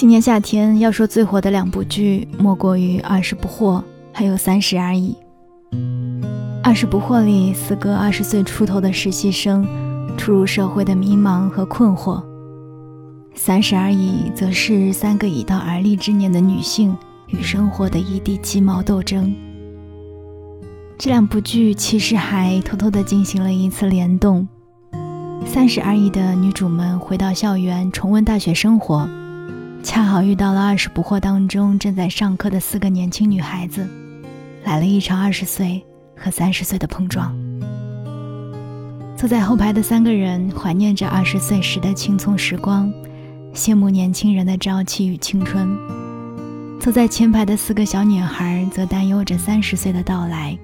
[0.00, 3.80] 今年夏天要说最火的两部剧，莫过于《二十不惑》
[4.14, 5.14] 还有《三十而已》。
[6.64, 9.62] 《二十不惑》里，四个二十岁出头的实习生
[10.16, 12.18] 初入社会的迷茫和困惑；
[13.34, 16.96] 《三十而已》则是三个已到而立之年的女性
[17.26, 19.30] 与生活的一地鸡毛斗争。
[20.96, 24.48] 这两部剧其实还偷偷地进行了一次联动，
[25.46, 29.06] 《三十而已》的女主们回到校园重温大学生活。
[29.82, 33.88] 恰好遇到了二十不惑当中正在上课的四个年轻女孩子，
[34.64, 35.82] 来了一场二十岁
[36.14, 37.34] 和三十岁的碰撞。
[39.16, 42.92] 坐在后排的三个人怀念着二十岁时的青葱时光，
[43.54, 45.66] 羡慕年轻人的朝气与青春；
[46.78, 50.56] 坐在前排的四个小女孩则担忧着三十岁的到来，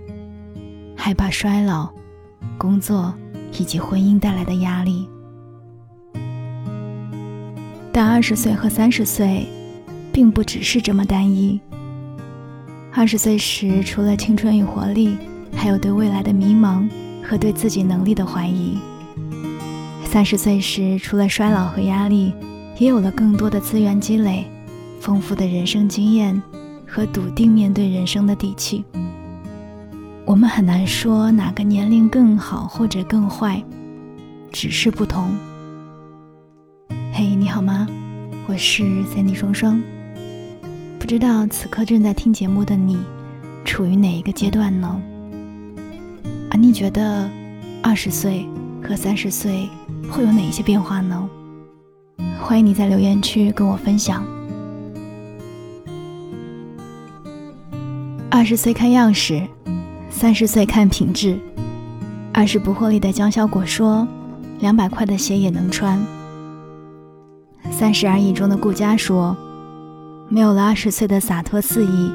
[0.95, 1.89] 害怕衰老、
[2.59, 3.14] 工作
[3.59, 5.09] 以及婚姻带来的压力。
[7.97, 9.47] 但二十岁和三十岁，
[10.12, 11.58] 并不只是这么单一。
[12.92, 15.16] 二十岁时，除了青春与活力，
[15.55, 16.86] 还有对未来的迷茫
[17.24, 18.77] 和对自己能力的怀疑；
[20.05, 22.34] 三十岁时，除了衰老和压力，
[22.78, 24.44] 也有了更多的资源积累、
[25.00, 26.42] 丰富的人生经验
[26.86, 28.84] 和笃定面对人生的底气。
[30.27, 33.64] 我们很难说哪个年龄更好或者更坏，
[34.52, 35.34] 只是不同。
[37.47, 37.86] 你好吗？
[38.48, 39.80] 我是 Sandy 双双。
[40.98, 42.98] 不知道此刻正在听节目的你，
[43.64, 45.00] 处于哪一个阶段呢？
[46.50, 47.30] 而你觉得
[47.84, 48.44] 二十岁
[48.83, 49.69] 和三十岁
[50.11, 51.30] 会有哪一些变化呢？
[52.42, 54.27] 欢迎你在留言区跟我分享。
[58.28, 59.41] 二十岁看样式，
[60.11, 61.39] 三十岁看品质。
[62.33, 64.05] 二十不惑里的江小果说
[64.58, 65.97] ：“两百块的鞋也能穿。”
[67.78, 69.36] 三十而已中的顾佳说
[70.30, 72.11] ：“没有了二十岁的洒脱肆意，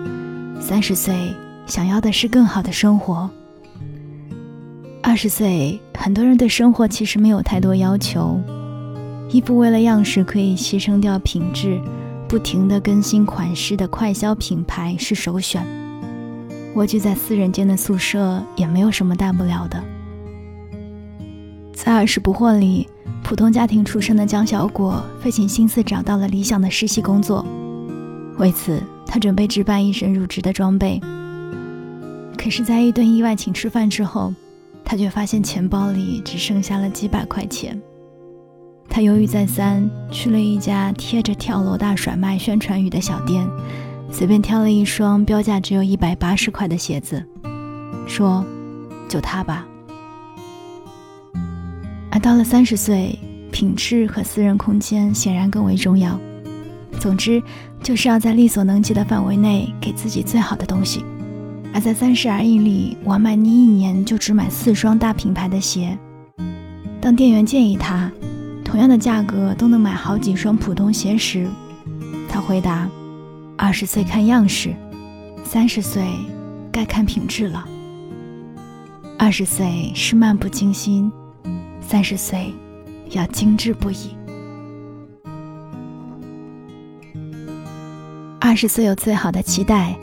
[0.60, 1.14] 三十岁
[1.68, 3.30] 想要的是更好的生活。
[5.04, 8.42] 二十岁，很多人对生活其实没有太多要求，
[9.30, 11.80] 衣服为了样式可以牺牲掉品质，
[12.28, 15.64] 不停的更新款式的快消品牌是首选。
[16.74, 19.84] 蜗居在四人间的宿舍也没有什么大不了的。
[21.72, 22.90] 在二十不惑里。”
[23.24, 27.46] 普通家庭出身的江小果费尽心思找到了理想的实习工作，
[28.38, 31.00] 为此他准备置办一身入职的装备。
[32.38, 34.34] 可是，在一顿意外请吃饭之后，
[34.84, 37.80] 他却发现钱包里只剩下了几百块钱。
[38.90, 43.48] 他犹豫再三，去了一家贴着“跳楼大甩卖”宣传语的小店，
[44.12, 47.24] 随便挑了一双标价只有一百八十块的鞋子，
[48.06, 48.44] 说
[49.08, 49.66] ：“就它吧。”
[52.22, 53.18] 到了三十岁，
[53.52, 56.20] 品质和私人空间显然更为重要。
[57.00, 57.42] 总之，
[57.82, 61.04] 就是要在力所能及的范围内给自己最好的东西。
[61.74, 65.98] 而在三十而已里，王曼妮一年就只买四双大品牌的鞋。
[67.02, 68.12] 当店员建议他，
[68.64, 71.48] 同样的价格都能买好几双普通鞋时，
[72.30, 72.88] 他回答
[73.58, 74.76] ：“二十岁看样式，
[75.44, 76.04] 三十岁
[76.72, 77.66] 该看品质了。
[79.18, 81.12] 二十岁是漫不经心。”
[81.92, 82.54] 三十岁，
[83.10, 84.16] 要精致不已。
[88.40, 89.94] 二十岁有最好的期待，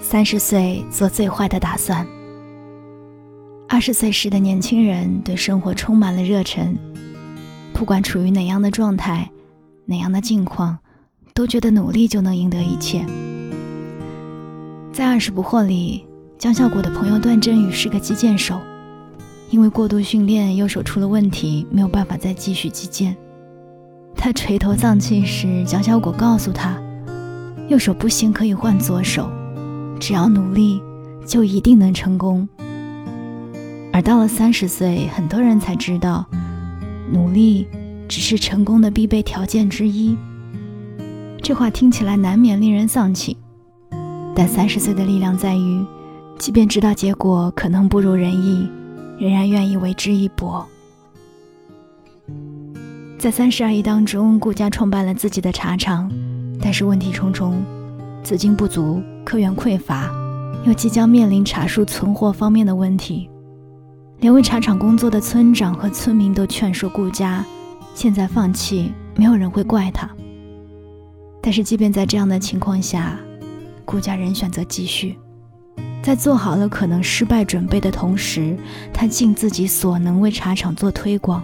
[0.00, 2.06] 三十岁做最坏的打算。
[3.68, 6.78] 二十岁时的年轻人对生活充满了热忱，
[7.74, 9.30] 不管处于哪样的状态、
[9.84, 10.78] 哪样的境况，
[11.34, 13.04] 都觉得努力就能赢得一切。
[14.94, 16.06] 在二十不惑里，
[16.38, 18.58] 江小果的朋友段振宇是个击剑手。
[19.52, 23.14] 因为过度训练，右手出了问题，没有办法再继续击剑。
[24.16, 26.82] 他垂头丧气时，蒋小果告诉他
[27.68, 29.30] ：“右手不行，可以换左手，
[30.00, 30.80] 只要努力，
[31.26, 32.48] 就一定能成功。”
[33.92, 36.24] 而到了三十岁，很多人才知道，
[37.12, 37.68] 努力
[38.08, 40.16] 只是成功的必备条件之一。
[41.42, 43.36] 这话听起来难免令人丧气，
[44.34, 45.84] 但三十岁的力量在于，
[46.38, 48.66] 即便知道结果可能不如人意。
[49.22, 50.66] 仍然愿意为之一搏。
[53.20, 56.10] 在三十而已当中，顾家创办了自己的茶厂，
[56.60, 57.62] 但是问题重重，
[58.24, 60.10] 资金不足，客源匮乏，
[60.66, 63.30] 又即将面临茶树存货方面的问题。
[64.18, 67.44] 连为茶厂工作的村长和村民都劝说顾家，
[67.94, 70.10] 现在放弃，没有人会怪他。
[71.40, 73.16] 但是即便在这样的情况下，
[73.84, 75.16] 顾家仍选择继续。
[76.02, 78.58] 在做好了可能失败准备的同时，
[78.92, 81.40] 他尽自己所能为茶厂做推广。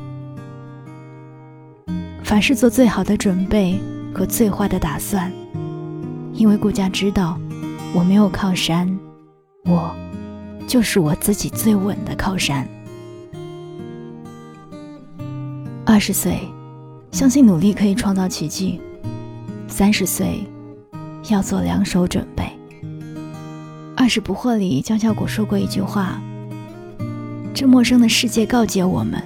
[2.24, 3.80] 凡事做最好的准备，
[4.12, 5.32] 和最坏的打算，
[6.32, 7.38] 因为顾家知道
[7.94, 8.98] 我没有靠山，
[9.64, 9.94] 我
[10.66, 12.66] 就是我自己最稳的靠山。
[15.86, 16.40] 二十岁，
[17.12, 18.80] 相信努力可以创造奇迹；
[19.68, 20.44] 三十岁，
[21.30, 22.57] 要做两手准备。
[24.08, 26.18] 二十不惑里，江小果说过一句话
[27.52, 29.22] ：“这陌生的世界告诫我们，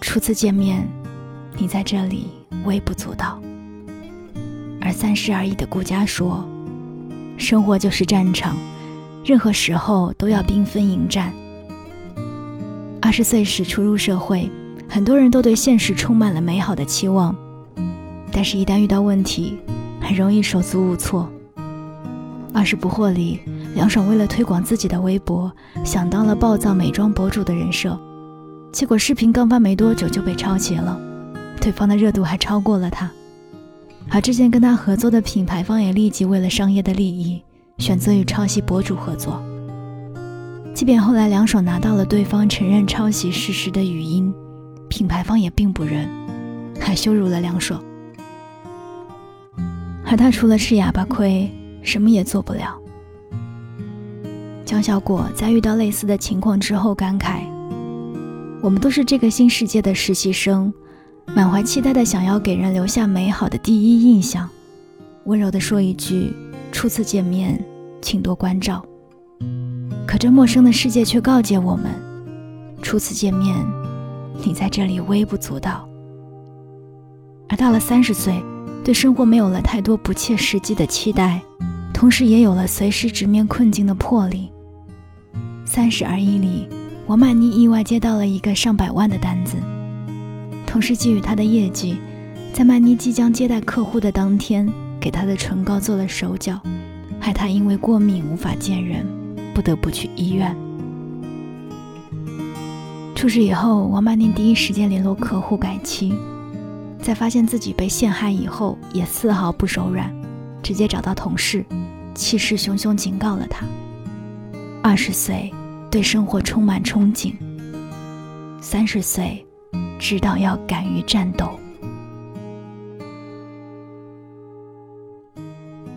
[0.00, 0.88] 初次见面，
[1.58, 2.28] 你在这里
[2.64, 3.38] 微不足道。”
[4.80, 6.42] 而三十而已的顾家说
[7.36, 8.56] ：“生活就是战场，
[9.22, 11.30] 任何时候都要缤纷迎战。”
[13.02, 14.50] 二十岁时初入社会，
[14.88, 17.36] 很多人都对现实充满了美好的期望，
[18.32, 19.58] 但是，一旦遇到问题，
[20.00, 21.30] 很容易手足无措。
[22.52, 23.40] 二十不惑里。
[23.74, 25.50] 梁爽为了推广自己的微博，
[25.84, 27.98] 想到了暴躁美妆博主的人设，
[28.72, 31.00] 结果视频刚发没多久就被抄袭了，
[31.60, 33.10] 对方的热度还超过了他。
[34.08, 37.40] 而之前跟他合作的品牌方也立即为了商业的利益，
[37.78, 39.40] 选择与抄袭博主合作。
[40.74, 44.32] 即便后来梁爽拿到了对方承认抄袭事实的语音，
[44.88, 46.08] 品牌方也并不认，
[46.80, 47.80] 还羞辱了梁爽。
[50.04, 51.48] 而他除了吃哑巴亏，
[51.82, 52.78] 什么也做不了。
[54.64, 57.42] 江小果在遇到类似的情况之后感慨
[58.62, 60.72] ：“我们都是这个新世界的实习生，
[61.34, 64.48] 满怀期待的想要给人留下美好的第一印象，
[65.24, 66.32] 温柔的说一句
[66.70, 67.60] ‘初次见面，
[68.00, 68.84] 请多关照’。
[70.06, 71.86] 可这陌生的世界却告诫我们：
[72.80, 73.56] 初次见面，
[74.44, 75.88] 你在这里微不足道。
[77.48, 78.40] 而到了三十岁，
[78.84, 81.42] 对生活没有了太多不切实际的期待，
[82.00, 84.50] 同时也有了随时直面困境的魄力。”
[85.68, 86.66] 三十而已里，
[87.06, 89.58] 王曼妮意外接到了一个上百万的单子，
[90.66, 91.98] 同时基于她的业绩，
[92.54, 94.66] 在曼妮即将接待客户的当天，
[94.98, 96.58] 给她的唇膏做了手脚，
[97.20, 99.04] 害她因为过敏无法见人，
[99.52, 100.56] 不得不去医院。
[103.14, 106.14] 出事以后，王曼妮第一时间联络客户改期，
[107.02, 110.10] 在发现自己被陷害以后，也丝毫不手软，
[110.62, 111.62] 直接找到同事，
[112.14, 113.66] 气势汹汹警告了他：
[114.82, 115.52] 二十岁。
[115.90, 117.34] 对生活充满憧憬。
[118.60, 119.44] 三十岁，
[119.98, 121.58] 知道要敢于战斗。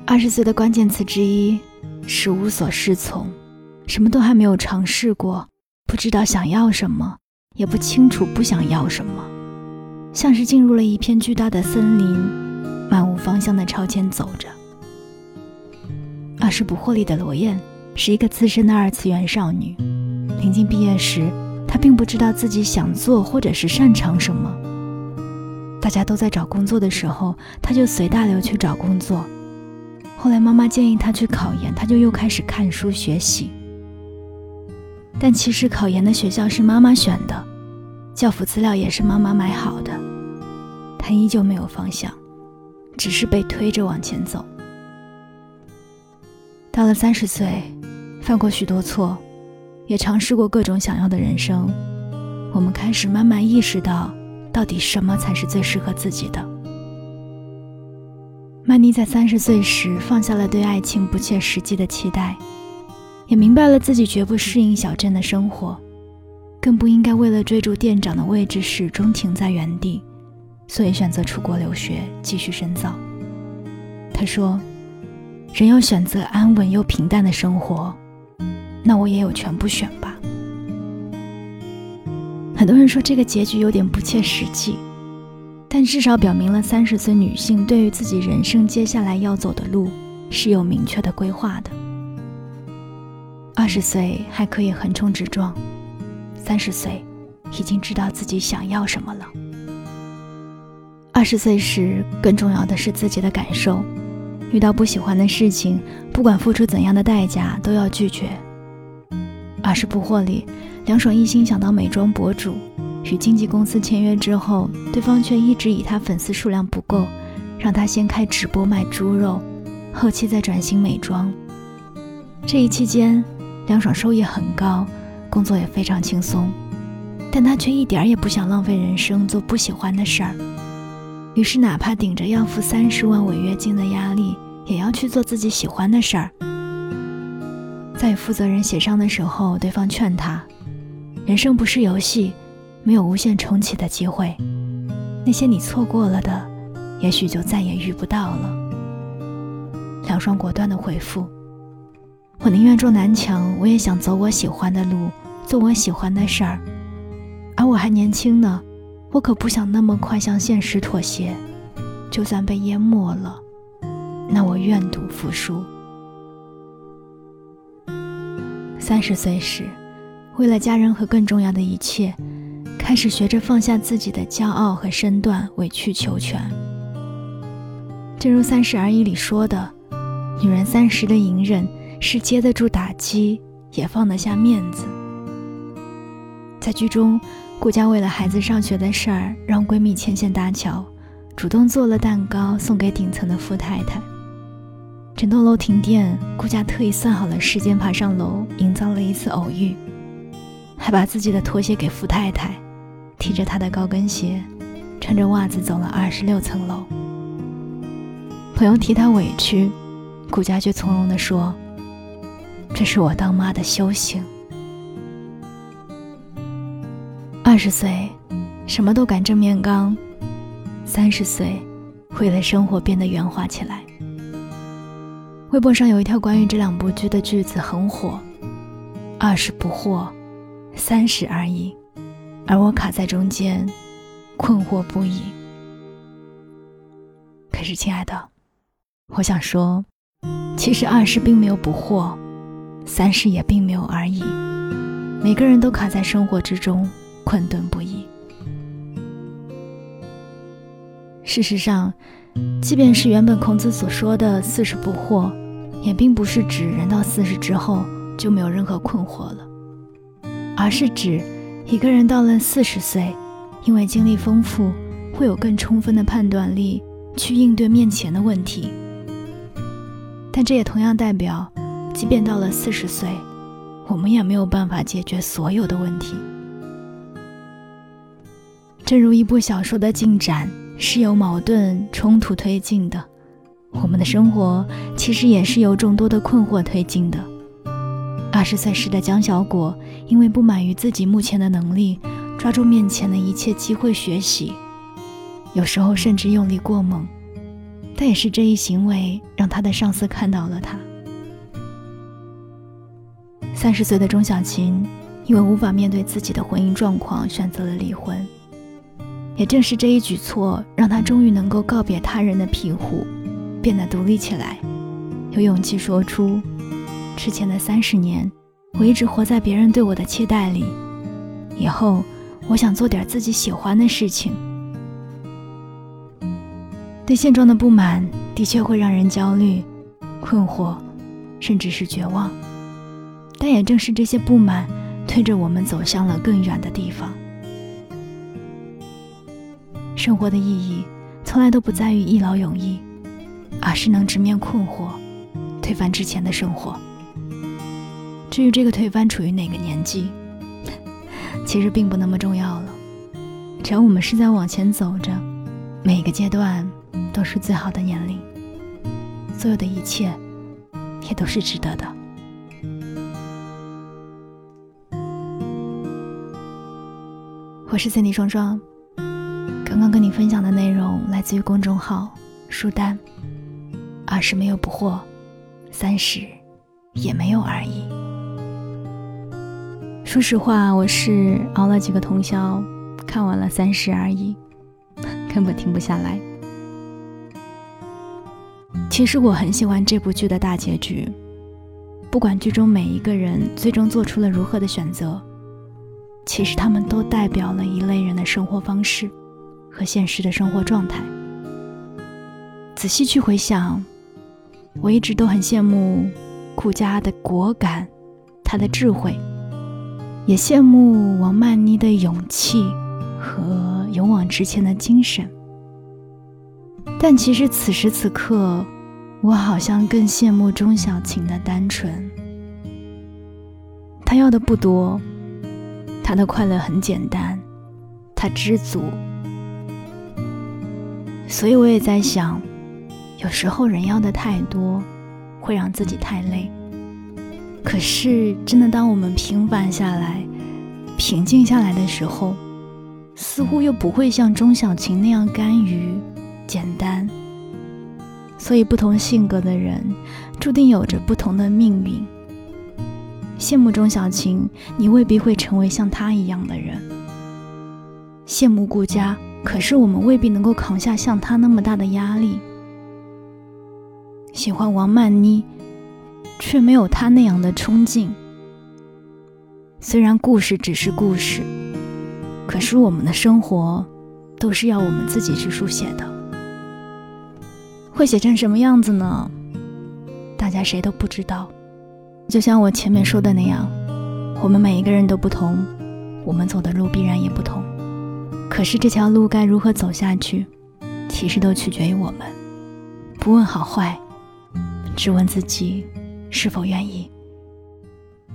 [0.07, 1.60] 二十岁的关键词之一
[2.07, 3.31] 是无所适从，
[3.86, 5.48] 什么都还没有尝试过，
[5.86, 7.18] 不知道想要什么，
[7.56, 9.24] 也不清楚不想要什么，
[10.12, 14.48] 像是进入了一片巨大的森林，漫无方向的朝前走着。
[16.43, 17.57] 二十不惑里的罗燕。
[17.95, 19.73] 是一个资深的二次元少女，
[20.41, 21.31] 临近毕业时，
[21.65, 24.53] 她并不知道自己想做或者是擅长什么。
[25.79, 29.23] 大家都在找工作的时候，她就随大流去找工作。
[30.17, 33.49] 后来妈妈建议她去考研，她就又开始看书学习。
[35.19, 37.41] 但其实考研的学校是妈妈选的，
[38.13, 39.97] 教辅资料也是妈妈买好的，
[40.99, 42.11] 她依旧没有方向，
[42.97, 44.43] 只是被推着往前走。
[46.73, 47.47] 到了三十岁。
[48.19, 49.17] 犯过许多错，
[49.85, 51.69] 也尝试过各种想要的人生，
[52.53, 54.11] 我们开始慢慢意识到，
[54.51, 56.43] 到底什么才是最适合自己的。
[58.63, 62.36] 曼妮在三十岁时放下了对爱情不切实际的期待，
[63.27, 65.77] 也明白了自己绝不适应小镇的生活，
[66.62, 70.01] 更不应该为了追逐店长的位置始终停在原地，
[70.69, 72.95] 所以选择出国留学继续深造。
[74.13, 74.57] 他说
[75.53, 77.93] ：“人要选择安稳又平淡的生活。”
[78.83, 80.13] 那我也有权不选吧。
[82.55, 84.77] 很多人说这个结局有点不切实际，
[85.69, 89.89] 但至少表明了三十岁女性对于自己人生接下来要走的路
[90.29, 91.72] 是有明确的规划的。
[93.55, 95.53] 二十岁还可以横冲直撞，
[96.36, 97.03] 三十岁
[97.57, 99.25] 已经知道自己想要什么了。
[101.13, 103.83] 二十岁时更重要的是自己的感受，
[104.53, 105.81] 遇到不喜欢的事情，
[106.13, 108.29] 不管付出怎样的代价，都要拒绝。
[109.63, 110.45] 二十不惑里，
[110.86, 112.55] 梁爽一心想当美妆博主，
[113.03, 117.07] 与经纪公司签约之后，对方却一直以他粉丝数量不够，
[117.57, 119.41] 让他先开直播卖猪肉，
[119.91, 121.33] 后期再转型美妆。
[122.45, 123.24] 这一期间，
[123.65, 124.86] 梁爽收益很高，
[125.31, 126.51] 工作也非常轻松，
[127.31, 130.36] 但他却一点也不想浪费人生做不喜欢的事儿，
[131.35, 134.35] 于是哪怕顶着要付三十万违约金的压力，
[134.65, 136.29] 也要去做自己喜欢的事儿。
[137.97, 140.43] 在与负责人协商的时候，对方劝他
[141.25, 142.33] ：“人生不是游戏，
[142.83, 144.35] 没有无限重启的机会。
[145.25, 146.45] 那些你错过了的，
[146.99, 148.53] 也许就再也遇不到了。
[150.05, 151.25] 梁双果断的回复
[152.43, 155.09] ：“我宁愿撞南墙，我也想走我喜欢的路，
[155.47, 156.59] 做我喜欢的事儿。
[157.55, 158.61] 而我还年轻呢，
[159.13, 161.34] 我可不想那么快向现实妥协。
[162.12, 163.39] 就算被淹没了，
[164.29, 165.63] 那我愿赌服输。”
[168.77, 169.70] 三十岁时，
[170.38, 172.13] 为了家人和更重要的一切，
[172.77, 176.39] 开始学着放下自己的骄傲和身段，委曲求全。
[178.20, 179.72] 正如《三十而已》里说的。
[180.41, 181.67] 女人三十的隐忍，
[182.00, 183.39] 是接得住打击，
[183.74, 184.86] 也放得下面子。
[186.60, 187.20] 在剧中，
[187.63, 190.86] 顾家为了孩子上学的事儿，让闺蜜牵线搭桥，
[191.34, 194.01] 主动做了蛋糕送给顶层的富太太。
[195.15, 199.77] 整栋楼停电，顾家特意算好了时间爬上楼，营造了一次偶遇，
[200.75, 202.53] 还把自己的拖鞋给富太太，
[203.17, 204.43] 提着她的高跟鞋，
[205.00, 206.84] 穿着袜子走了二十六层楼。
[208.58, 209.72] 朋友替她委屈。
[210.29, 211.55] 顾家却从容地说
[212.75, 214.22] ：“这是我当妈的修行。
[217.53, 218.10] 二十岁，
[218.65, 219.95] 什么都敢正面刚；
[220.86, 221.62] 三十岁，
[222.19, 223.83] 为了生活变得圆滑起来。”
[225.53, 228.19] 微博上有一条关于这两部剧的句子很火
[229.22, 230.07] ：“二十不惑，
[230.75, 231.77] 三十而已。”
[232.48, 233.63] 而我卡在中间，
[234.36, 235.22] 困惑不已。
[237.51, 238.29] 可是，亲爱的，
[239.13, 239.86] 我想说。
[240.57, 242.17] 其实二十并没有不惑，
[242.83, 244.24] 三十也并没有而已。
[245.22, 246.89] 每个人都卡在生活之中，
[247.33, 248.05] 困顿不已。
[251.23, 251.91] 事实上，
[252.61, 255.33] 即便是原本孔子所说的四十不惑，
[255.81, 257.83] 也并不是指人到四十之后
[258.19, 259.37] 就没有任何困惑了，
[260.55, 261.19] 而是指
[261.65, 263.11] 一个人到了四十岁，
[263.63, 264.71] 因为经历丰富，
[265.11, 266.83] 会有更充分的判断力
[267.17, 268.69] 去应对面前的问题。
[270.31, 271.51] 但这也同样代表，
[271.95, 273.09] 即便到了四十岁，
[273.87, 276.15] 我们也没有办法解决所有的问题。
[278.93, 280.47] 正如一部小说的进展
[280.77, 283.03] 是由矛盾冲突推进的，
[283.71, 284.63] 我们的生活
[284.95, 287.17] 其实也是由众多的困惑推进的。
[288.31, 292.00] 二十岁时的江小果，因为不满于自己目前的能力，
[292.38, 294.53] 抓住面前的一切机会学习，
[295.55, 297.03] 有时候甚至用力过猛。
[297.97, 300.77] 但也是这一行为让他的上司看到了他。
[303.55, 304.85] 三十岁的钟小琴，
[305.25, 308.15] 因为无法面对自己的婚姻状况，选择了离婚。
[309.35, 313.05] 也正是这一举措，让他终于能够告别他人的庇护，
[313.61, 314.59] 变得独立起来，
[315.31, 316.39] 有勇气说出：
[317.17, 318.31] 之前的三十年，
[318.77, 320.65] 我一直活在别人对我的期待里。
[321.57, 322.03] 以后，
[322.47, 324.33] 我想做点自己喜欢的事情。
[327.05, 329.63] 对现状的不满的确会让人焦虑、
[330.21, 330.75] 困惑，
[331.39, 332.31] 甚至是绝望。
[333.37, 334.65] 但也正是这些不满，
[335.07, 337.11] 推着我们走向了更远的地方。
[340.03, 340.83] 生活的意义，
[341.24, 342.77] 从来都不在于一劳永逸，
[343.62, 344.89] 而是能直面困惑，
[345.62, 346.77] 推翻之前的生活。
[348.29, 350.10] 至于这个推翻处于哪个年纪，
[351.45, 352.65] 其实并不那么重要了。
[353.63, 355.10] 只要我们是在往前走着，
[355.86, 356.69] 每个阶段。
[357.13, 358.19] 都是最好的年龄，
[359.38, 360.12] 所有的一切
[361.07, 361.88] 也都是值得的。
[367.69, 368.60] 我是森迪双双，
[370.15, 372.13] 分享的内容来自于公众号
[372.48, 372.98] “书单”。
[374.05, 375.00] 二十没有不惑，
[375.72, 376.22] 三十
[376.93, 377.84] 也没有而已。
[380.05, 382.63] 说实话，我是熬了几个通宵，
[383.08, 384.36] 看完了《三十而已》，
[385.34, 386.20] 根本停不下来。
[388.91, 391.12] 其实我很喜欢这部剧的大结局，
[392.12, 395.20] 不管剧中每一个人最终做出了如何的选择，
[396.27, 399.10] 其实他们都代表了一类人的生活方式
[399.74, 401.03] 和现实的生活状态。
[402.75, 403.84] 仔细去回想，
[404.80, 406.08] 我一直都很羡慕
[406.56, 407.88] 顾家的果敢，
[408.44, 409.20] 他的智慧，
[410.27, 412.63] 也羡慕王曼妮的勇气
[413.20, 415.27] 和勇往直前的精神。
[417.00, 418.63] 但其实此时此刻。
[419.24, 422.12] 我好像更羡慕钟小琴的单纯。
[424.06, 425.00] 她要的不多，
[426.03, 427.39] 她的快乐很简单，
[428.13, 428.84] 她知足。
[431.33, 432.39] 所以我也在想，
[433.17, 434.79] 有时候人要的太多，
[435.41, 436.47] 会让自己太累。
[437.63, 440.23] 可是真的，当我们平凡下来、
[440.95, 442.35] 平静下来的时候，
[443.15, 445.99] 似乎又不会像钟小琴那样甘于
[446.45, 447.09] 简单。
[448.37, 449.83] 所以，不同性格的人，
[450.39, 452.05] 注定有着不同的命运。
[453.39, 454.47] 羡慕钟小琴，
[454.77, 456.77] 你未必会成为像她一样的人；
[458.27, 462.39] 羡慕顾佳，可是我们未必能够扛下像他那么大的压力。
[464.33, 465.43] 喜欢王曼妮，
[466.39, 468.12] 却没有他那样的冲劲。
[469.79, 471.41] 虽然故事只是故事，
[472.47, 473.85] 可是我们的生活
[474.39, 476.09] 都是要我们自己去书写的。
[477.91, 479.29] 会写成什么样子呢？
[480.35, 481.47] 大家谁都不知道。
[482.27, 483.69] 就像我前面说的那样，
[484.41, 485.63] 我们每一个人都不同，
[486.25, 487.62] 我们走的路必然也不同。
[488.55, 490.45] 可是这条路该如何走下去，
[491.10, 492.31] 其实都取决于我们。
[493.19, 494.00] 不问好坏，
[494.95, 495.83] 只问自己
[496.29, 497.10] 是否愿意。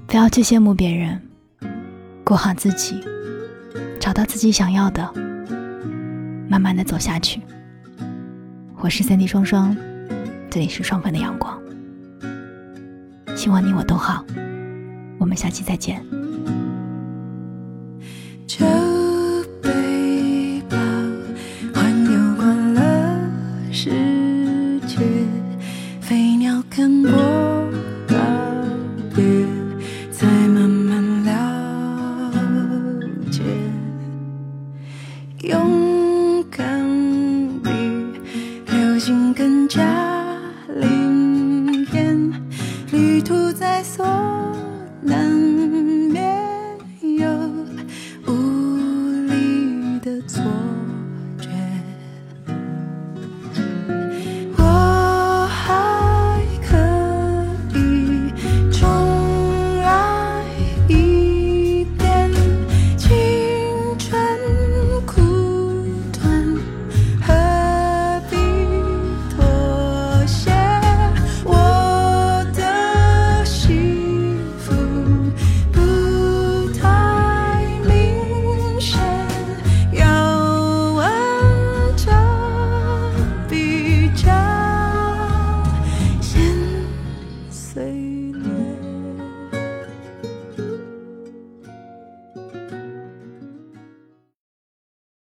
[0.08, 1.22] 不要去羡慕别人，
[2.24, 3.00] 过好自己，
[4.00, 5.08] 找到自己想要的，
[6.48, 7.40] 慢慢的走下去。
[8.80, 9.76] 我是三 D 双双，
[10.50, 11.56] 这里是双份的阳光。
[13.36, 14.24] 希望你我都好，
[15.16, 16.04] 我们下期再见。
[18.48, 18.66] 这